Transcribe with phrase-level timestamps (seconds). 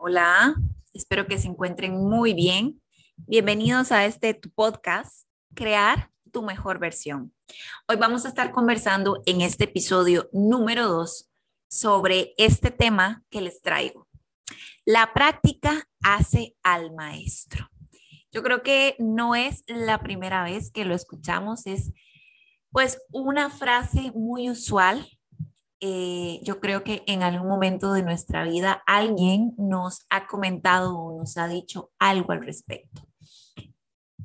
[0.00, 0.54] Hola,
[0.94, 2.80] espero que se encuentren muy bien.
[3.16, 5.26] Bienvenidos a este tu podcast,
[5.56, 7.34] Crear tu mejor versión.
[7.88, 11.28] Hoy vamos a estar conversando en este episodio número 2
[11.68, 14.06] sobre este tema que les traigo.
[14.84, 17.68] La práctica hace al maestro.
[18.30, 21.92] Yo creo que no es la primera vez que lo escuchamos, es
[22.70, 25.17] pues una frase muy usual
[25.80, 31.16] eh, yo creo que en algún momento de nuestra vida alguien nos ha comentado o
[31.16, 33.06] nos ha dicho algo al respecto.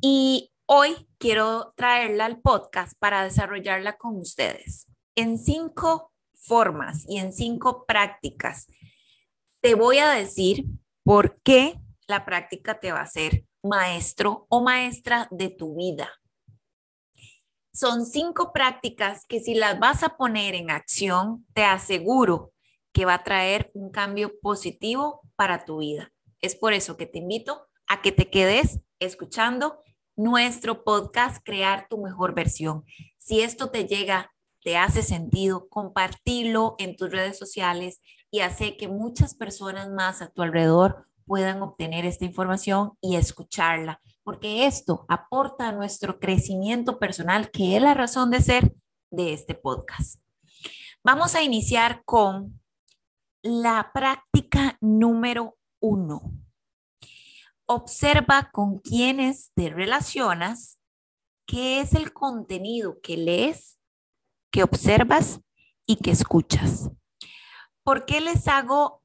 [0.02, 7.32] Y hoy quiero traerla al podcast para desarrollarla con ustedes en cinco formas y en
[7.32, 8.68] cinco prácticas.
[9.62, 10.66] Te voy a decir
[11.04, 16.10] por qué la práctica te va a ser maestro o maestra de tu vida
[17.74, 22.54] son cinco prácticas que si las vas a poner en acción, te aseguro
[22.94, 26.12] que va a traer un cambio positivo para tu vida.
[26.40, 29.80] Es por eso que te invito a que te quedes escuchando
[30.16, 32.86] nuestro podcast Crear tu mejor versión.
[33.18, 38.88] Si esto te llega, te hace sentido, compartirlo en tus redes sociales y hace que
[38.88, 45.70] muchas personas más a tu alrededor puedan obtener esta información y escucharla porque esto aporta
[45.70, 48.74] a nuestro crecimiento personal, que es la razón de ser
[49.12, 50.22] de este podcast.
[51.04, 52.62] Vamos a iniciar con
[53.42, 56.32] la práctica número uno.
[57.66, 60.80] Observa con quiénes te relacionas,
[61.46, 63.78] qué es el contenido que lees,
[64.52, 65.42] que observas
[65.86, 66.90] y que escuchas.
[67.84, 69.04] ¿Por qué les hago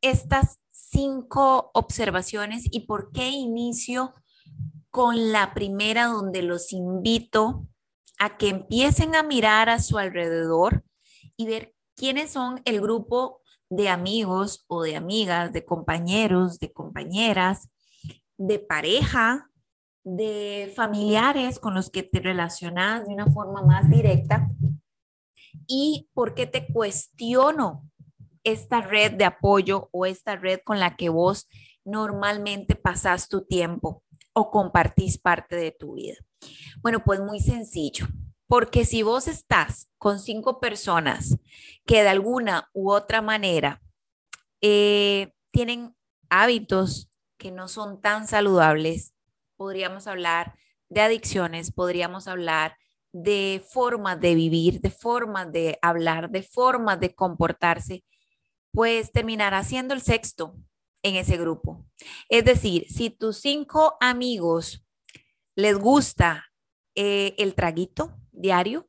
[0.00, 0.58] estas
[0.90, 4.14] cinco observaciones y por qué inicio
[4.90, 7.66] con la primera donde los invito
[8.18, 10.84] a que empiecen a mirar a su alrededor
[11.36, 17.68] y ver quiénes son el grupo de amigos o de amigas, de compañeros, de compañeras,
[18.38, 19.50] de pareja,
[20.04, 24.48] de familiares con los que te relacionas de una forma más directa
[25.66, 27.88] y por qué te cuestiono
[28.52, 31.48] esta red de apoyo o esta red con la que vos
[31.84, 36.16] normalmente pasas tu tiempo o compartís parte de tu vida?
[36.80, 38.06] Bueno, pues muy sencillo,
[38.46, 41.36] porque si vos estás con cinco personas
[41.84, 43.82] que de alguna u otra manera
[44.60, 45.94] eh, tienen
[46.30, 49.14] hábitos que no son tan saludables,
[49.56, 50.54] podríamos hablar
[50.88, 52.76] de adicciones, podríamos hablar
[53.12, 58.04] de formas de vivir, de formas de hablar, de formas de comportarse
[58.72, 60.56] pues terminará siendo el sexto
[61.02, 61.86] en ese grupo.
[62.28, 64.84] Es decir, si tus cinco amigos
[65.54, 66.46] les gusta
[66.94, 68.88] eh, el traguito diario,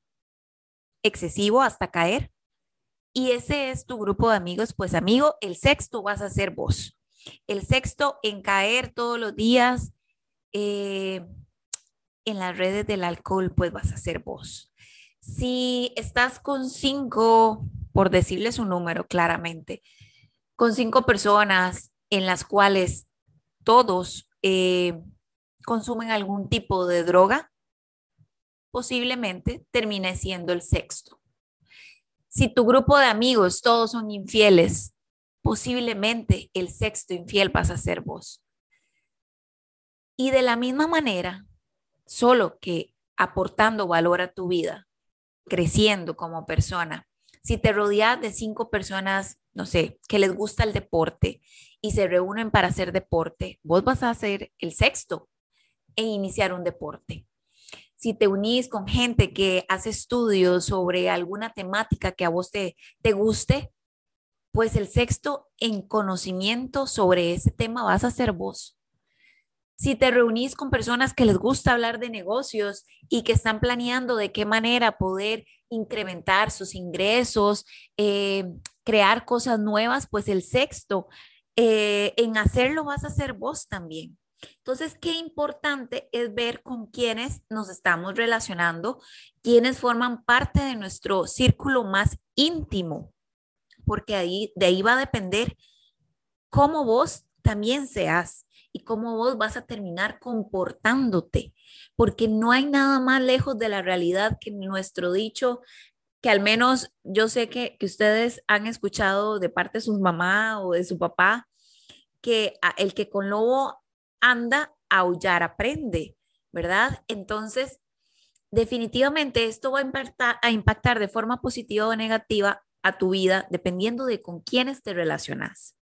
[1.04, 2.32] excesivo hasta caer,
[3.14, 6.98] y ese es tu grupo de amigos, pues amigo, el sexto vas a ser vos.
[7.48, 9.94] El sexto en caer todos los días
[10.54, 11.26] eh,
[12.26, 14.72] en las redes del alcohol, pues vas a ser vos.
[15.20, 17.66] Si estás con cinco
[18.00, 19.84] por decirles un número claramente,
[20.56, 23.10] con cinco personas en las cuales
[23.66, 24.98] todos eh,
[25.66, 27.52] consumen algún tipo de droga,
[28.72, 31.20] posiblemente termine siendo el sexto.
[32.30, 34.96] Si tu grupo de amigos todos son infieles,
[35.42, 38.42] posiblemente el sexto infiel vas a ser vos.
[40.16, 41.46] Y de la misma manera,
[42.06, 44.88] solo que aportando valor a tu vida,
[45.50, 47.09] creciendo como persona,
[47.42, 51.42] si te rodeas de cinco personas, no sé, que les gusta el deporte
[51.82, 55.30] y se reúnen para hacer deporte, vos vas a ser el sexto
[55.96, 57.26] e iniciar un deporte.
[57.96, 62.78] Si te unís con gente que hace estudios sobre alguna temática que a vos te,
[63.02, 63.74] te guste,
[64.52, 68.79] pues el sexto en conocimiento sobre ese tema vas a ser vos.
[69.80, 74.18] Si te reunís con personas que les gusta hablar de negocios y que están planeando
[74.18, 78.44] de qué manera poder incrementar sus ingresos, eh,
[78.84, 81.08] crear cosas nuevas, pues el sexto,
[81.56, 84.18] eh, en hacerlo vas a ser vos también.
[84.58, 89.02] Entonces, qué importante es ver con quiénes nos estamos relacionando,
[89.42, 93.14] quiénes forman parte de nuestro círculo más íntimo,
[93.86, 95.56] porque ahí, de ahí va a depender
[96.50, 101.54] cómo vos también seas y cómo vos vas a terminar comportándote,
[101.96, 105.62] porque no hay nada más lejos de la realidad que nuestro dicho,
[106.22, 110.74] que al menos yo sé que, ustedes han escuchado de parte de su mamá o
[110.74, 111.48] de su papá,
[112.22, 113.82] que el que con lobo
[114.22, 116.18] anda, aullar aprende,
[116.52, 117.04] ¿verdad?
[117.08, 117.80] Entonces,
[118.52, 123.48] definitivamente esto va a impactar, a impactar de forma positiva o negativa a tu vida
[123.50, 125.79] dependiendo de con quiénes te relacionas.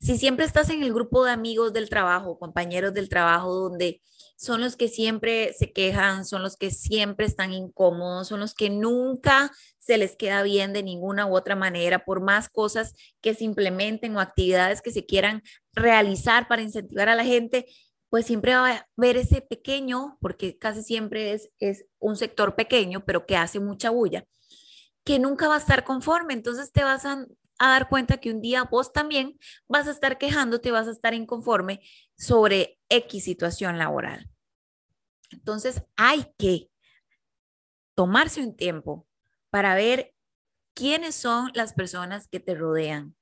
[0.00, 4.02] Si siempre estás en el grupo de amigos del trabajo, compañeros del trabajo, donde
[4.36, 8.68] son los que siempre se quejan, son los que siempre están incómodos, son los que
[8.68, 13.44] nunca se les queda bien de ninguna u otra manera, por más cosas que se
[13.44, 15.42] implementen o actividades que se quieran
[15.72, 17.66] realizar para incentivar a la gente,
[18.10, 23.04] pues siempre va a haber ese pequeño, porque casi siempre es, es un sector pequeño,
[23.04, 24.24] pero que hace mucha bulla,
[25.04, 26.34] que nunca va a estar conforme.
[26.34, 27.26] Entonces te vas a,
[27.64, 31.14] a dar cuenta que un día vos también vas a estar quejándote, vas a estar
[31.14, 31.80] inconforme
[32.16, 34.28] sobre X situación laboral.
[35.30, 36.70] Entonces hay que
[37.94, 39.06] tomarse un tiempo
[39.50, 40.14] para ver
[40.74, 43.16] quiénes son las personas que te rodean,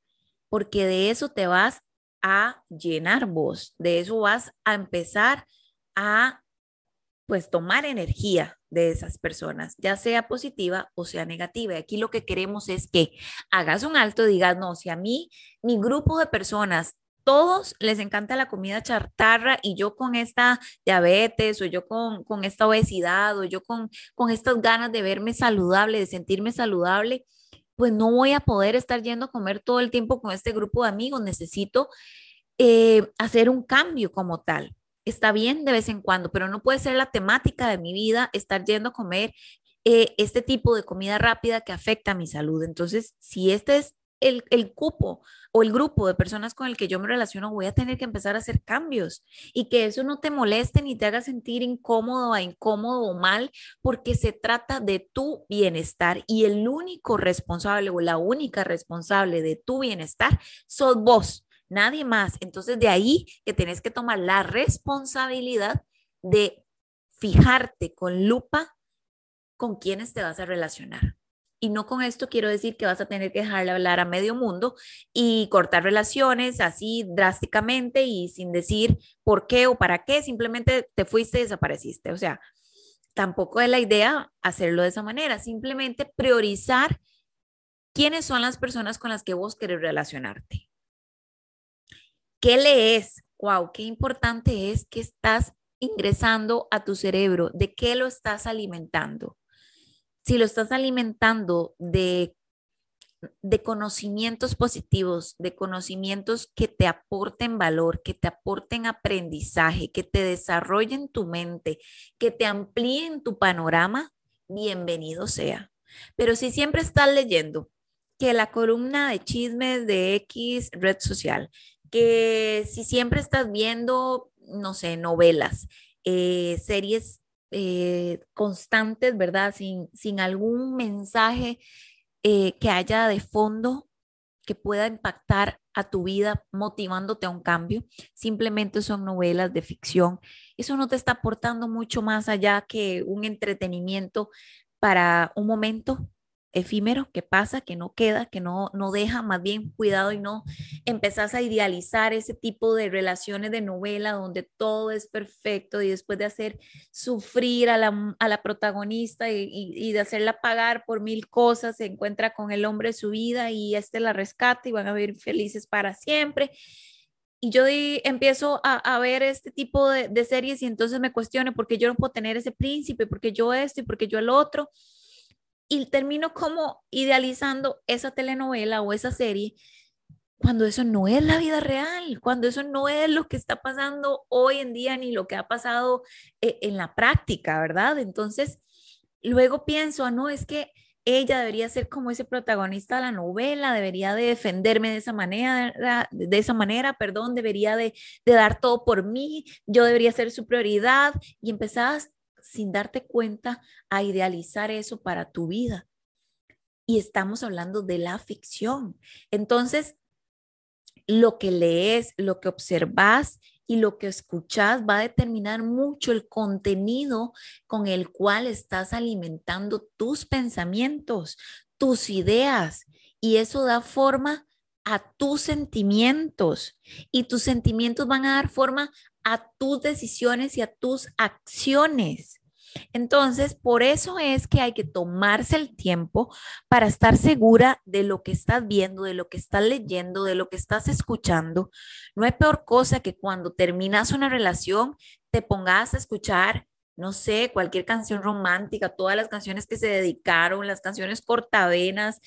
[0.49, 1.83] porque de eso te vas
[2.23, 5.47] a llenar vos, de eso vas a empezar
[5.95, 6.42] a
[7.32, 11.73] pues tomar energía de esas personas, ya sea positiva o sea negativa.
[11.73, 13.12] Y aquí lo que queremos es que
[13.50, 15.31] hagas un alto, digas, no, si a mí,
[15.62, 21.62] mi grupo de personas, todos les encanta la comida chartarra y yo con esta diabetes
[21.62, 26.00] o yo con, con esta obesidad o yo con, con estas ganas de verme saludable,
[26.00, 27.25] de sentirme saludable,
[27.76, 30.82] pues no voy a poder estar yendo a comer todo el tiempo con este grupo
[30.82, 31.23] de amigos.
[31.23, 31.88] Necesito
[32.58, 36.78] eh, hacer un cambio como tal está bien de vez en cuando, pero no puede
[36.78, 39.34] ser la temática de mi vida estar yendo a comer
[39.84, 42.62] eh, este tipo de comida rápida que afecta a mi salud.
[42.62, 46.87] Entonces, si este es el, el, cupo o el grupo de personas con el que
[46.87, 50.20] yo me relaciono, voy a tener que empezar a hacer cambios y que eso no
[50.20, 53.50] te moleste ni te haga sentir incómodo incómodo o mal,
[53.81, 59.56] porque se trata de tu bienestar y el único responsable o la única responsable de
[59.56, 62.37] tu bienestar sos vos nadie más.
[62.41, 65.83] Entonces de ahí que tenés que tomar la responsabilidad
[66.23, 66.65] de
[67.19, 68.77] fijarte con lupa
[69.57, 71.17] con quienes te vas a relacionar.
[71.61, 74.35] Y no con esto quiero decir que vas a tener que dejarle hablar a medio
[74.35, 74.75] mundo
[75.13, 81.05] y cortar relaciones así drásticamente y sin decir por qué o para qué, simplemente te
[81.05, 82.11] fuiste y desapareciste.
[82.11, 82.41] O sea,
[83.15, 87.01] tampoco es la idea hacerlo de esa manera, simplemente priorizar
[87.95, 90.72] quiénes son las personas con las que vos querés relacionarte.
[92.43, 93.23] ¿Qué lees?
[93.39, 99.39] Wow, qué importante es que estás ingresando a tu cerebro, de qué lo estás alimentando.
[100.27, 102.35] Si lo estás alimentando de,
[103.43, 110.25] de conocimientos positivos, de conocimientos que te aporten valor, que te aporten aprendizaje, que te
[110.25, 111.79] desarrollen tu mente,
[112.19, 114.11] que te amplíen tu panorama,
[114.49, 115.71] bienvenido sea.
[116.17, 117.71] Pero si siempre estás leyendo
[118.19, 121.49] que la columna de chismes de X red social,
[121.93, 125.69] que si siempre estás viendo, no sé, novelas,
[126.05, 127.21] eh, series
[127.53, 129.55] eh, constantes, ¿verdad?
[129.55, 131.61] Sin, sin algún mensaje
[132.25, 133.89] eh, que haya de fondo
[134.47, 137.85] que pueda impactar a tu vida motivándote a un cambio.
[138.15, 140.19] Simplemente son novelas de ficción.
[140.56, 144.31] Eso no te está aportando mucho más allá que un entretenimiento
[144.81, 146.09] para un momento
[146.52, 150.44] efímero que pasa, que no queda, que no, no deja, más bien cuidado y no
[150.84, 156.19] empezás a idealizar ese tipo de relaciones de novela donde todo es perfecto y después
[156.19, 156.58] de hacer
[156.90, 162.34] sufrir a la, a la protagonista y, de hacerla pagar por mil cosas, se encuentra
[162.34, 165.66] con el hombre de su vida y este la rescata y van a vivir felices
[165.66, 166.50] para siempre.
[167.40, 171.66] Y yo empiezo a, ver este tipo de, de series y entonces me cuestiono por
[171.66, 174.71] qué yo no puedo tener ese príncipe, porque yo esto y porque yo el otro
[175.69, 179.54] y termino como idealizando esa telenovela o esa serie
[180.42, 184.25] cuando eso no es la vida real, cuando eso no es lo que está pasando
[184.28, 186.02] hoy en día ni lo que ha pasado
[186.40, 187.99] eh, en la práctica, ¿verdad?
[187.99, 188.59] Entonces,
[189.23, 190.73] luego pienso, ah, no, es que
[191.04, 196.09] ella debería ser como ese protagonista de la novela, debería de defenderme de esa manera,
[196.11, 200.47] de esa manera, perdón, debería de, de dar todo por mí, yo debería ser su
[200.47, 202.11] prioridad y empezás
[202.42, 205.88] sin darte cuenta a idealizar eso para tu vida.
[206.87, 208.99] Y estamos hablando de la ficción.
[209.30, 209.96] Entonces,
[211.06, 216.28] lo que lees, lo que observas y lo que escuchas va a determinar mucho el
[216.28, 217.32] contenido
[217.66, 221.38] con el cual estás alimentando tus pensamientos,
[221.78, 222.84] tus ideas.
[223.20, 224.46] Y eso da forma
[224.84, 226.76] a tus sentimientos
[227.12, 228.90] y tus sentimientos van a dar forma
[229.25, 232.41] a tus decisiones y a tus acciones.
[232.93, 236.35] Entonces, por eso es que hay que tomarse el tiempo
[236.69, 240.49] para estar segura de lo que estás viendo, de lo que estás leyendo, de lo
[240.49, 241.71] que estás escuchando.
[242.14, 244.97] No hay peor cosa que cuando terminas una relación
[245.31, 250.67] te pongas a escuchar, no sé, cualquier canción romántica, todas las canciones que se dedicaron,
[250.67, 252.21] las canciones cortavenas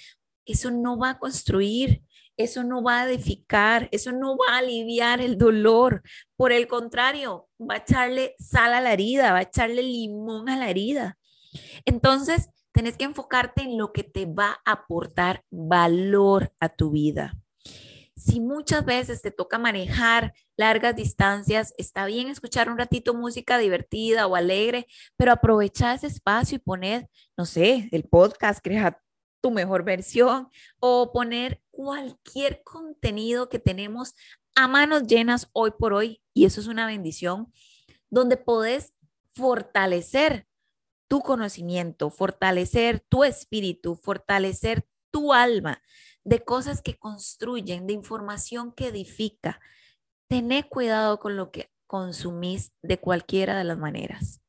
[0.46, 2.04] eso no va a construir,
[2.38, 6.04] eso no va a edificar, eso no va a aliviar el dolor.
[6.36, 10.58] Por el contrario, va a echarle sal a la herida, va a echarle limón a
[10.58, 11.18] la herida.
[11.86, 17.34] Entonces, tenés que enfocarte en lo que te va a aportar valor a tu vida.
[18.18, 24.28] Si muchas veces te toca manejar largas distancias, está bien escuchar un ratito música divertida
[24.28, 24.88] o alegre,
[25.18, 29.02] pero aprovecha ese espacio y poner, no sé, el podcast, crea
[29.46, 30.50] tu mejor versión
[30.80, 34.16] o poner cualquier contenido que tenemos
[34.56, 37.54] a manos llenas hoy por hoy, y eso es una bendición,
[38.10, 38.96] donde podés
[39.36, 40.48] fortalecer
[41.08, 45.80] tu conocimiento, fortalecer tu espíritu, fortalecer tu alma
[46.24, 49.60] de cosas que construyen, de información que edifica.
[50.28, 54.42] Tené cuidado con lo que consumís de cualquiera de las maneras.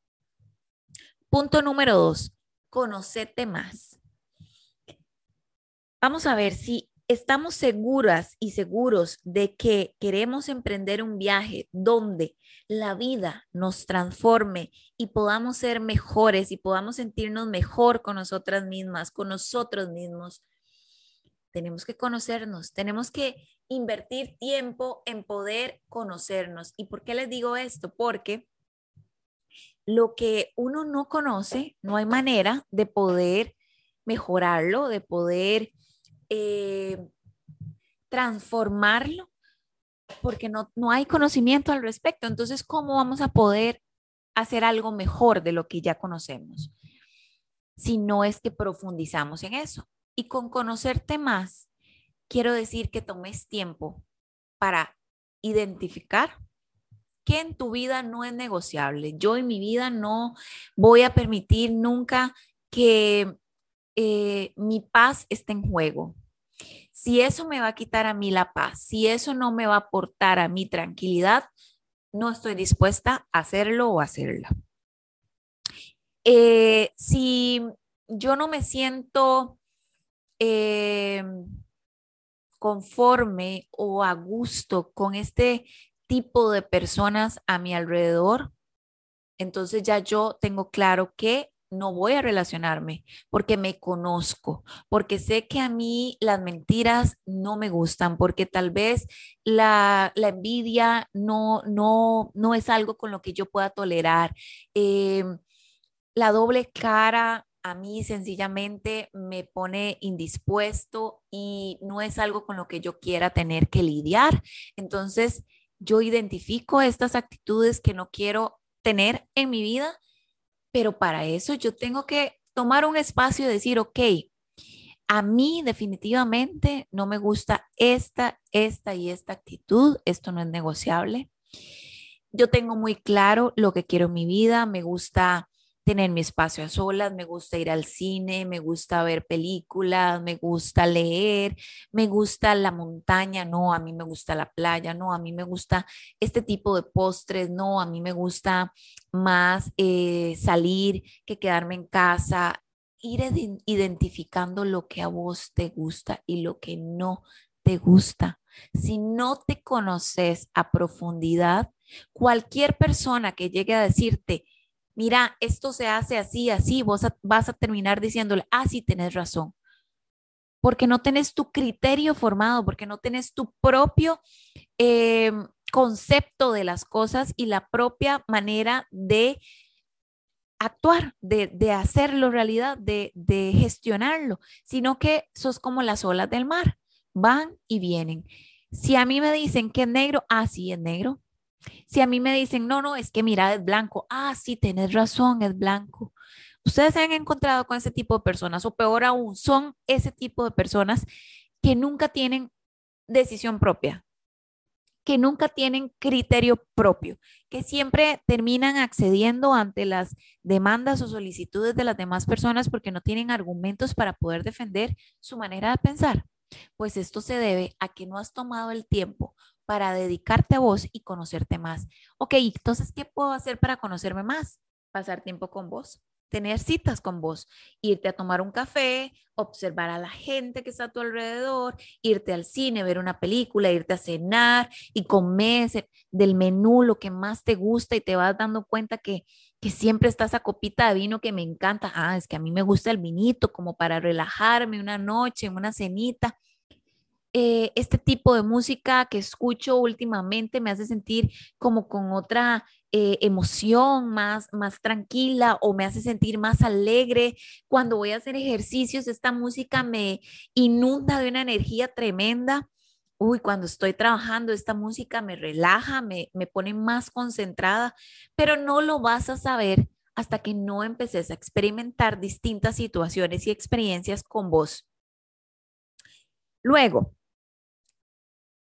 [1.29, 2.33] Punto número dos,
[2.71, 3.99] conocete más.
[5.99, 12.35] Vamos a ver si estamos seguras y seguros de que queremos emprender un viaje donde
[12.67, 19.09] la vida nos transforme y podamos ser mejores y podamos sentirnos mejor con nosotras mismas,
[19.09, 20.47] con nosotros mismos.
[21.49, 26.75] Tenemos que conocernos, tenemos que invertir tiempo en poder conocernos.
[26.77, 27.95] ¿Y por qué les digo esto?
[27.95, 28.47] Porque
[29.87, 33.55] lo que uno no conoce, no hay manera de poder
[34.05, 35.71] mejorarlo, de poder
[36.29, 37.09] eh,
[38.09, 39.29] transformarlo
[40.21, 42.27] porque no, no hay conocimiento al respecto.
[42.27, 43.81] Entonces, ¿cómo vamos a poder
[44.35, 46.71] hacer algo mejor de lo que ya conocemos?
[47.75, 49.87] Si no es que profundizamos en eso.
[50.15, 51.69] Y con conocerte más,
[52.27, 54.03] quiero decir que tomes tiempo
[54.57, 54.97] para
[55.41, 56.37] identificar
[57.23, 59.15] que en tu vida no es negociable.
[59.17, 60.35] Yo en mi vida no
[60.75, 62.33] voy a permitir nunca
[62.71, 63.37] que
[63.97, 66.15] eh, mi paz está en juego.
[66.91, 69.73] Si eso me va a quitar a mí la paz, si eso no me va
[69.73, 71.49] a aportar a mi tranquilidad,
[72.13, 74.49] no estoy dispuesta a hacerlo o hacerla.
[76.23, 77.61] Eh, si
[78.07, 79.57] yo no me siento
[80.39, 81.23] eh,
[82.59, 85.65] conforme o a gusto con este
[86.05, 88.51] tipo de personas a mi alrededor,
[89.39, 95.47] entonces ya yo tengo claro que no voy a relacionarme porque me conozco, porque sé
[95.47, 99.07] que a mí las mentiras no me gustan, porque tal vez
[99.43, 104.33] la, envidia no, no, no es algo con lo que yo pueda tolerar.
[104.73, 105.23] Eh,
[106.15, 112.67] la doble cara a mí sencillamente me pone indispuesto y no es algo con lo
[112.67, 114.41] que yo quiera tener que lidiar.
[114.75, 115.43] Entonces,
[115.79, 119.99] yo identifico estas actitudes que no quiero tener en mi vida
[120.77, 123.99] pero para eso yo tengo que tomar un espacio y decir, ok,
[125.07, 131.31] a mí definitivamente no me gusta esta, esta y esta actitud, esto no es negociable.
[132.31, 135.49] Yo tengo muy claro lo que quiero en mi vida, me gusta
[135.87, 140.35] tener mi espacio a solas, me gusta ir al cine, me gusta ver películas, me
[140.35, 141.55] gusta leer,
[141.93, 145.43] me gusta la montaña, no, a mí me gusta la playa, no, a mí me
[145.43, 145.87] gusta
[146.19, 148.73] este tipo de postres, no, a mí me gusta
[149.13, 152.61] más eh, salir que quedarme en casa,
[152.99, 153.21] ir
[153.65, 157.23] identificando lo que a vos te gusta y lo que no
[157.63, 158.41] te gusta.
[158.73, 161.71] Si no te conoces a profundidad,
[162.11, 164.43] cualquier persona que llegue a decirte,
[164.97, 169.53] mira, esto se hace así, así, vos vas a terminar diciéndole, ah, sí, tenés razón.
[170.59, 174.19] Porque no tenés tu criterio formado, porque no tenés tu propio
[174.79, 175.31] eh,
[175.71, 179.39] concepto de las cosas y la propia manera de
[180.59, 186.79] actuar, de, hacerlo realidad, de, de gestionarlo, sino que sos como las olas del mar,
[187.13, 188.25] van y vienen.
[188.71, 191.21] Si a mí me dicen que es negro, ah, sí, es negro.
[191.87, 194.05] Si a mí me dicen, no, no, es que mira, es blanco.
[194.09, 196.13] Ah, sí, tenés razón, es blanco.
[196.65, 200.43] Ustedes se han encontrado con ese tipo de personas o peor aún, son ese tipo
[200.43, 201.05] de personas
[201.61, 202.51] que nunca tienen
[203.07, 204.05] decisión propia,
[205.05, 207.17] que nunca tienen criterio propio,
[207.49, 212.99] que siempre terminan accediendo ante las demandas o solicitudes de las demás personas porque no
[212.99, 216.25] tienen argumentos para poder defender su manera de pensar.
[216.75, 219.35] Pues esto se debe a que no has tomado el tiempo
[219.67, 221.87] para dedicarte a vos y conocerte más.
[222.17, 224.59] Ok, entonces, ¿qué puedo hacer para conocerme más?
[224.91, 227.47] Pasar tiempo con vos, tener citas con vos,
[227.81, 232.33] irte a tomar un café, observar a la gente que está a tu alrededor, irte
[232.33, 235.69] al cine, ver una película, irte a cenar y comer
[236.11, 239.25] del menú lo que más te gusta y te vas dando cuenta que
[239.59, 241.91] que siempre está esa copita de vino que me encanta.
[241.95, 245.73] Ah, es que a mí me gusta el vinito como para relajarme una noche, una
[245.73, 246.37] cenita.
[247.39, 253.19] Eh, este tipo de música que escucho últimamente me hace sentir como con otra eh,
[253.21, 257.37] emoción más, más tranquila o me hace sentir más alegre.
[257.67, 260.19] Cuando voy a hacer ejercicios, esta música me
[260.55, 262.69] inunda de una energía tremenda.
[263.19, 267.93] Uy, cuando estoy trabajando, esta música me relaja, me, me pone más concentrada,
[268.35, 273.51] pero no lo vas a saber hasta que no empeces a experimentar distintas situaciones y
[273.51, 274.87] experiencias con vos.
[276.63, 277.16] Luego,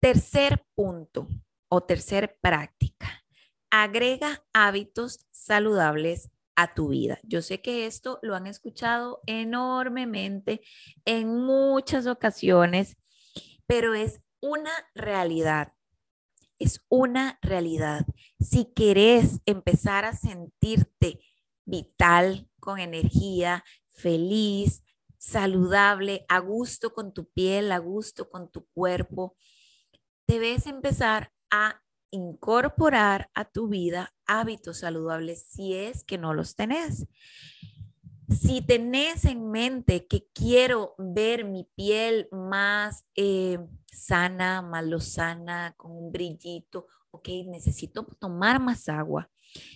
[0.00, 1.28] tercer punto
[1.68, 3.24] o tercer práctica
[3.70, 7.18] agrega hábitos saludables a tu vida.
[7.22, 10.62] Yo sé que esto lo han escuchado enormemente
[11.04, 12.96] en muchas ocasiones,
[13.66, 15.74] pero es una realidad.
[16.58, 18.06] Es una realidad.
[18.40, 21.20] Si querés empezar a sentirte
[21.66, 24.82] vital, con energía, feliz,
[25.18, 29.36] saludable, a gusto con tu piel, a gusto con tu cuerpo,
[30.26, 37.06] debes empezar a incorporar a tu vida hábitos saludables si es que no los tenés.
[38.28, 45.92] Si tenés en mente que quiero ver mi piel más eh, sana, más lozana, con
[45.92, 49.30] un brillito, ok, necesito tomar más agua.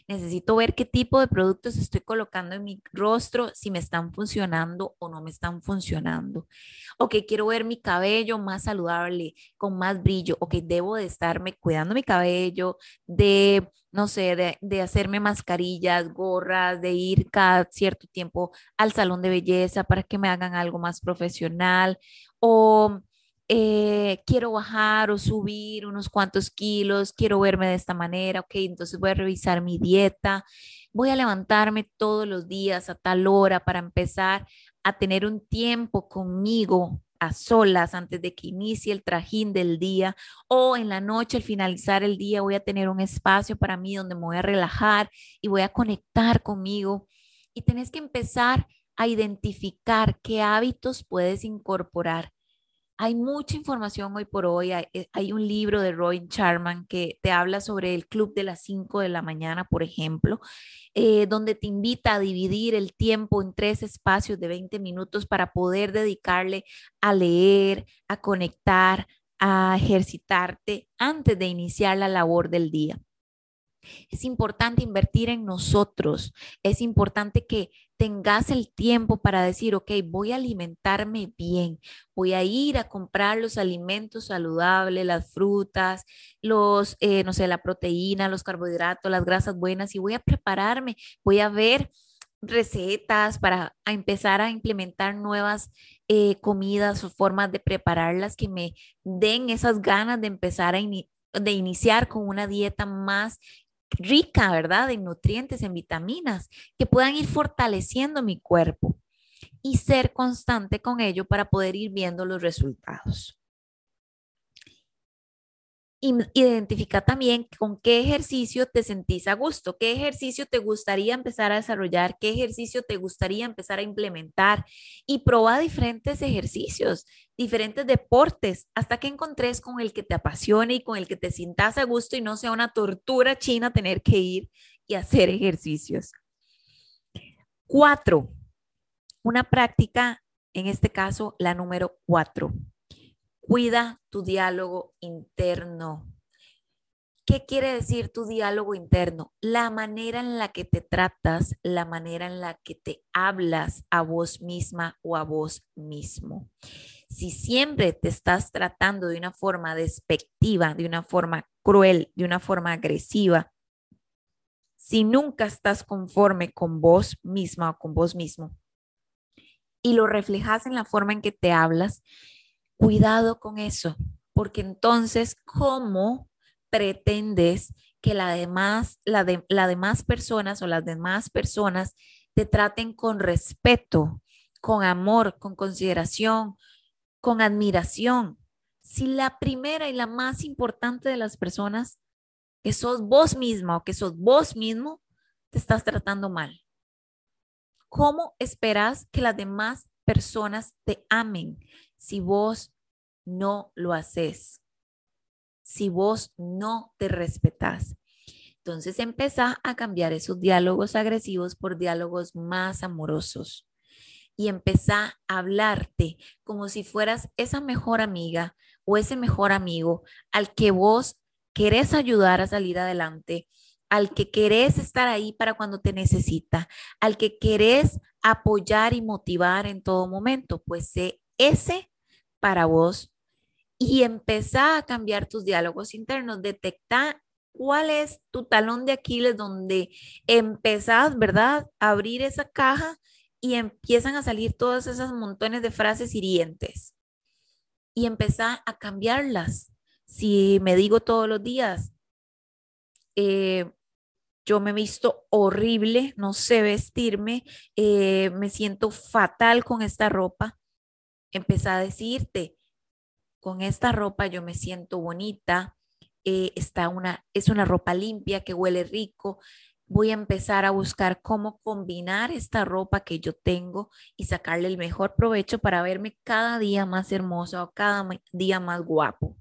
[0.09, 4.97] Necesito ver qué tipo de productos estoy colocando en mi rostro, si me están funcionando
[4.99, 6.47] o no me están funcionando.
[6.99, 10.37] Ok, quiero ver mi cabello más saludable, con más brillo.
[10.41, 16.81] Ok, debo de estarme cuidando mi cabello, de, no sé, de, de hacerme mascarillas, gorras,
[16.81, 21.01] de ir cada cierto tiempo al salón de belleza para que me hagan algo más
[21.01, 21.99] profesional.
[22.39, 23.01] O
[23.53, 29.01] eh, quiero bajar o subir unos cuantos kilos, quiero verme de esta manera, ok, entonces
[29.01, 30.45] voy a revisar mi dieta,
[30.93, 34.47] voy a levantarme todos los días a tal hora para empezar
[34.85, 40.17] a tener un tiempo conmigo a solas antes de que inicie el trajín del día
[40.47, 43.97] o en la noche al finalizar el día voy a tener un espacio para mí
[43.97, 47.09] donde me voy a relajar y voy a conectar conmigo
[47.53, 52.33] y tenés que empezar a identificar qué hábitos puedes incorporar
[53.03, 54.73] hay mucha información hoy por hoy.
[54.73, 58.63] Eh, hay, un libro de Roy Charman que te habla sobre el club de las
[58.63, 60.39] 5 de la mañana, por ejemplo,
[60.93, 65.51] eh, donde te invita a dividir el tiempo en tres espacios de 20 minutos para
[65.55, 66.65] poder dedicarle
[67.01, 69.07] a leer, a conectar,
[69.39, 73.01] a ejercitarte antes de iniciar la labor del día.
[74.11, 76.35] Es importante invertir en nosotros.
[76.63, 81.79] Es importante que tengas el tiempo para decir, ok, voy a alimentarme bien,
[82.17, 86.07] voy a ir a comprar los alimentos saludables, las frutas,
[86.41, 90.97] los, eh, no sé, la proteína, los carbohidratos, las grasas buenas y voy a prepararme,
[91.23, 91.91] voy a ver
[92.41, 95.71] recetas para empezar a implementar nuevas
[96.09, 98.73] eh, comidas o formas de prepararlas que me
[99.05, 103.39] den esas ganas de empezar a de iniciar con una dieta más
[103.91, 104.91] rica, ¿verdad?
[104.91, 106.49] En nutrientes, en vitaminas,
[106.79, 108.99] que puedan ir fortaleciendo mi cuerpo
[109.63, 113.40] y ser constante con ello para poder ir viendo los resultados.
[116.03, 121.57] Identifica también con qué ejercicio te sentís a gusto, qué ejercicio te gustaría empezar a
[121.57, 124.65] desarrollar, qué ejercicio te gustaría empezar a implementar
[125.07, 127.05] y proba diferentes ejercicios,
[127.37, 131.31] diferentes deportes, hasta que encontres con el que te apasione y con el que te
[131.31, 134.51] sientas a gusto y no sea una tortura china tener que ir
[134.87, 136.13] y hacer ejercicios.
[137.67, 138.33] Cuatro,
[139.23, 140.23] una práctica,
[140.55, 142.55] en este caso la número cuatro
[143.51, 146.07] Cuida tu diálogo interno.
[147.27, 149.35] ¿Qué quiere decir tu diálogo interno?
[149.41, 154.03] La manera en la que te tratas, la manera en la que te hablas a
[154.03, 156.49] vos misma o a vos mismo.
[157.09, 162.39] Si siempre te estás tratando de una forma despectiva, de una forma cruel, de una
[162.39, 163.53] forma agresiva,
[164.77, 168.57] si nunca estás conforme con vos misma o con vos mismo
[169.83, 172.05] y lo reflejas en la forma en que te hablas,
[172.81, 173.95] Cuidado con eso,
[174.33, 176.31] porque entonces, ¿cómo
[176.71, 179.25] pretendes que la demás, la
[179.67, 181.95] demás personas o las demás personas
[182.33, 184.23] te traten con respeto,
[184.63, 186.57] con amor, con consideración,
[187.21, 188.39] con admiración?
[188.81, 192.01] Si la primera y la más importante de las personas,
[192.65, 195.03] que sos vos misma o que sos vos mismo,
[195.51, 196.63] te estás tratando mal.
[197.91, 201.59] ¿Cómo esperas que las demás personas te amen
[202.01, 202.73] si vos
[203.27, 204.63] no lo haces,
[205.63, 207.97] si vos no te respetás,
[208.59, 213.67] Entonces empezá a cambiar esos diálogos agresivos por diálogos más amorosos
[214.37, 220.55] y empezá a hablarte como si fueras esa mejor amiga o ese mejor amigo al
[220.55, 221.21] que vos
[221.55, 223.49] querés ayudar a salir adelante,
[223.91, 226.69] al que querés estar ahí para cuando te necesita,
[227.01, 231.90] al que querés apoyar y motivar en todo momento, pues sé ese
[232.41, 233.13] para vos
[233.79, 237.23] y empezá a cambiar tus diálogos internos, detecta
[237.53, 239.91] cuál es tu talón de Aquiles donde
[240.27, 241.67] empezás, ¿verdad?
[241.81, 242.99] A abrir esa caja
[243.41, 246.95] y empiezan a salir todas esas montones de frases hirientes
[247.95, 249.73] y empezar a cambiarlas.
[250.07, 251.93] Si me digo todos los días,
[253.17, 253.71] eh,
[254.45, 257.45] yo me he visto horrible, no sé vestirme,
[257.77, 260.60] eh, me siento fatal con esta ropa,
[261.39, 262.57] empezar a decirte,
[263.41, 265.77] con esta ropa yo me siento bonita,
[266.25, 269.39] eh, está una, es una ropa limpia que huele rico,
[269.87, 274.79] voy a empezar a buscar cómo combinar esta ropa que yo tengo y sacarle el
[274.79, 279.37] mejor provecho para verme cada día más hermosa o cada día más guapo.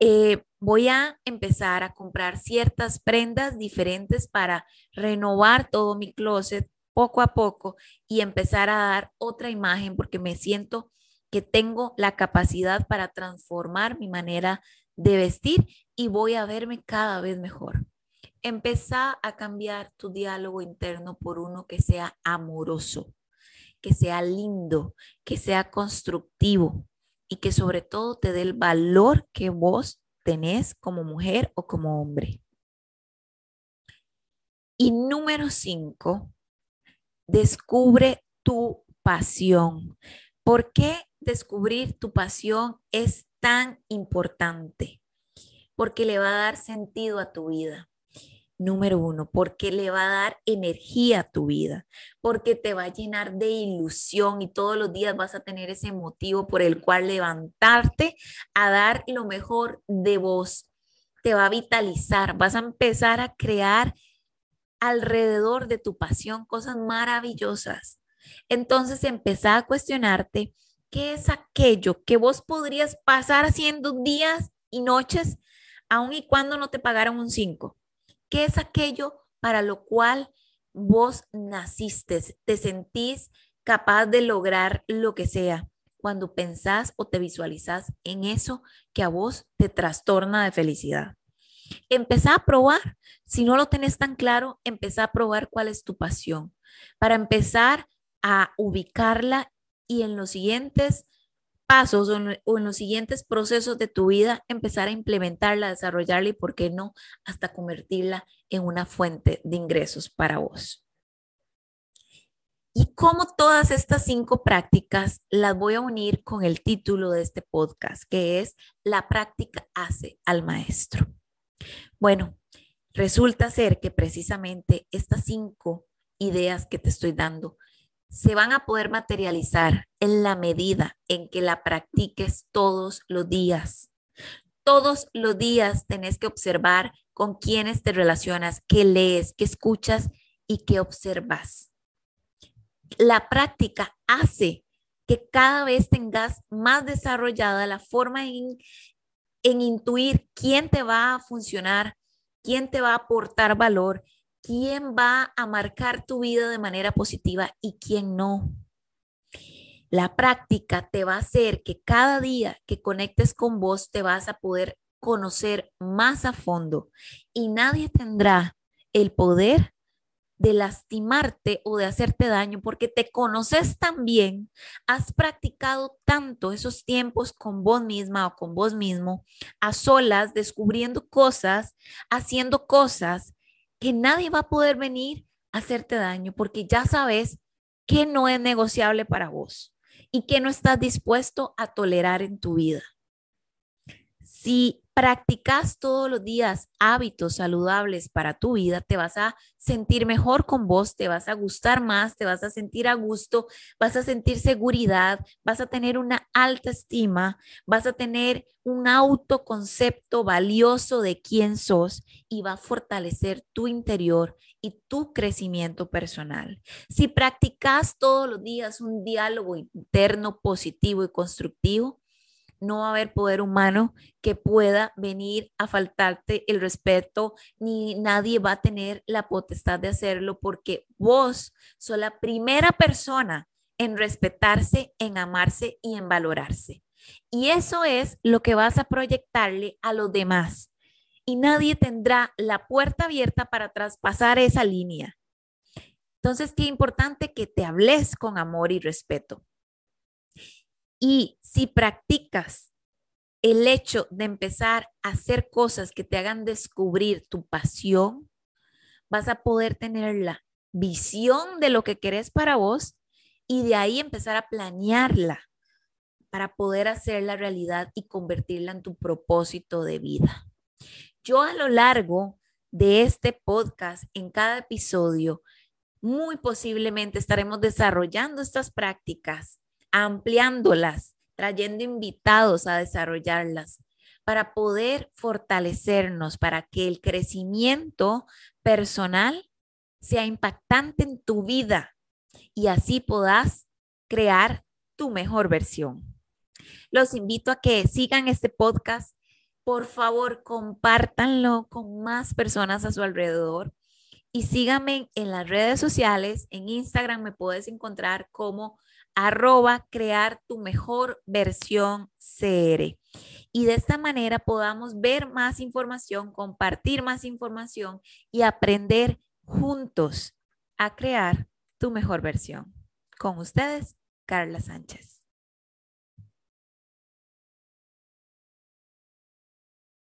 [0.00, 7.20] Eh, voy a empezar a comprar ciertas prendas diferentes para renovar todo mi closet poco
[7.20, 7.76] a poco
[8.08, 10.90] y empezar a dar otra imagen porque me siento
[11.30, 14.62] que tengo la capacidad para transformar mi manera
[14.96, 15.66] de vestir
[15.96, 17.86] y voy a verme cada vez mejor.
[18.42, 23.14] Empezá a cambiar tu diálogo interno por uno que sea amoroso,
[23.80, 26.86] que sea lindo, que sea constructivo
[27.28, 32.00] y que sobre todo te dé el valor que vos tenés como mujer o como
[32.00, 32.42] hombre.
[34.76, 36.32] Y número cinco,
[37.26, 39.98] descubre tu pasión.
[40.42, 45.02] ¿Por qué descubrir tu pasión es tan importante?
[45.76, 47.90] Porque le va a dar sentido a tu vida
[48.60, 51.86] número uno, porque le va a dar energía a tu vida,
[52.20, 55.92] porque te va a llenar de ilusión y todos los días vas a tener ese
[55.92, 58.16] motivo por el cual levantarte
[58.52, 60.70] a dar lo mejor de vos.
[61.22, 63.94] Te va a vitalizar, vas a empezar a crear
[64.78, 67.98] alrededor de tu pasión cosas maravillosas.
[68.50, 70.54] Entonces empezá a cuestionarte
[70.90, 75.38] qué es aquello que vos podrías pasar haciendo días y noches,
[75.88, 77.76] aun y cuando no te pagaran un 5
[78.30, 80.32] ¿Qué es aquello para lo cual
[80.72, 82.22] vos naciste?
[82.44, 83.30] ¿Te sentís
[83.64, 89.08] capaz de lograr lo que sea cuando pensás o te visualizás en eso que a
[89.08, 91.16] vos te trastorna de felicidad?
[91.88, 92.96] Empezá a probar.
[93.26, 96.54] Si no lo tenés tan claro, empezá a probar cuál es tu pasión
[96.98, 97.88] para empezar
[98.22, 99.52] a ubicarla
[99.90, 101.04] y en los siguientes
[101.66, 106.54] pasos o en, los siguientes procesos de tu vida empezar a implementarla, desarrollarla y, ¿por
[106.54, 110.86] qué no?, hasta convertirla en una fuente de ingresos para vos.
[112.72, 117.42] Y como todas estas cinco prácticas las voy a unir con el título de este
[117.42, 121.12] podcast, que es La práctica hace al maestro.
[121.98, 122.38] Bueno,
[122.92, 125.88] resulta ser que precisamente estas cinco
[126.20, 127.58] ideas que te estoy dando
[128.10, 133.90] se van a poder materializar en la medida en que la practiques todos los días.
[134.64, 140.10] Todos los días tenés que observar con quiénes te relacionas, qué lees, qué escuchas
[140.46, 141.70] y qué observas.
[142.98, 144.64] La práctica hace
[145.06, 148.58] que cada vez tengas más desarrollada la forma en,
[149.44, 151.96] en intuir quién te va a funcionar,
[152.42, 154.02] quién te va a aportar valor
[154.42, 158.50] quién va a marcar tu vida de manera positiva y quién no.
[159.90, 164.28] La práctica te va a hacer que cada día que conectes con vos te vas
[164.28, 166.90] a poder conocer más a fondo
[167.32, 168.56] y nadie tendrá
[168.92, 169.74] el poder
[170.38, 174.50] de lastimarte o de hacerte daño porque te conoces tan bien,
[174.86, 179.26] has practicado tanto esos tiempos con vos misma o con vos mismo,
[179.60, 181.76] a solas, descubriendo cosas,
[182.08, 183.34] haciendo cosas
[183.80, 187.38] que nadie va a poder venir a hacerte daño porque ya sabes
[187.86, 189.74] que no es negociable para vos
[190.12, 192.82] y que no estás dispuesto a tolerar en tu vida.
[194.32, 200.46] Si practicas todos los días hábitos saludables para tu vida, te vas a sentir mejor
[200.46, 203.48] con vos, te vas a gustar más, te vas a sentir a gusto,
[203.80, 210.22] vas a sentir seguridad, vas a tener una alta estima, vas a tener un autoconcepto
[210.22, 216.62] valioso de quién sos y va a fortalecer tu interior y tu crecimiento personal.
[216.88, 221.99] Si practicas todos los días un diálogo interno positivo y constructivo,
[222.60, 228.38] no va a haber poder humano que pueda venir a faltarte el respeto, ni nadie
[228.38, 234.92] va a tener la potestad de hacerlo porque vos sos la primera persona en respetarse,
[234.98, 236.82] en amarse y en valorarse.
[237.30, 240.70] Y eso es lo que vas a proyectarle a los demás.
[241.24, 245.16] Y nadie tendrá la puerta abierta para traspasar esa línea.
[246.22, 249.42] Entonces, qué importante que te hables con amor y respeto.
[251.00, 252.72] Y si practicas
[253.42, 258.28] el hecho de empezar a hacer cosas que te hagan descubrir tu pasión,
[259.08, 262.96] vas a poder tener la visión de lo que querés para vos
[263.48, 265.40] y de ahí empezar a planearla
[266.28, 270.46] para poder hacerla realidad y convertirla en tu propósito de vida.
[271.24, 272.38] Yo a lo largo
[272.70, 275.42] de este podcast, en cada episodio,
[276.00, 279.60] muy posiblemente estaremos desarrollando estas prácticas,
[279.92, 283.82] ampliándolas, trayendo invitados a desarrollarlas
[284.24, 288.26] para poder fortalecernos, para que el crecimiento
[288.62, 289.50] personal
[290.00, 291.96] sea impactante en tu vida
[292.54, 293.66] y así puedas
[294.08, 294.64] crear
[294.96, 296.04] tu mejor versión.
[296.90, 299.16] Los invito a que sigan este podcast.
[299.64, 303.72] Por favor, compártanlo con más personas a su alrededor
[304.32, 306.46] y síganme en las redes sociales.
[306.50, 308.78] En Instagram me puedes encontrar como
[309.14, 312.98] arroba crear tu mejor versión CR.
[313.52, 320.36] Y de esta manera podamos ver más información, compartir más información y aprender juntos
[320.78, 322.72] a crear tu mejor versión.
[323.18, 323.96] Con ustedes,
[324.26, 325.19] Carla Sánchez.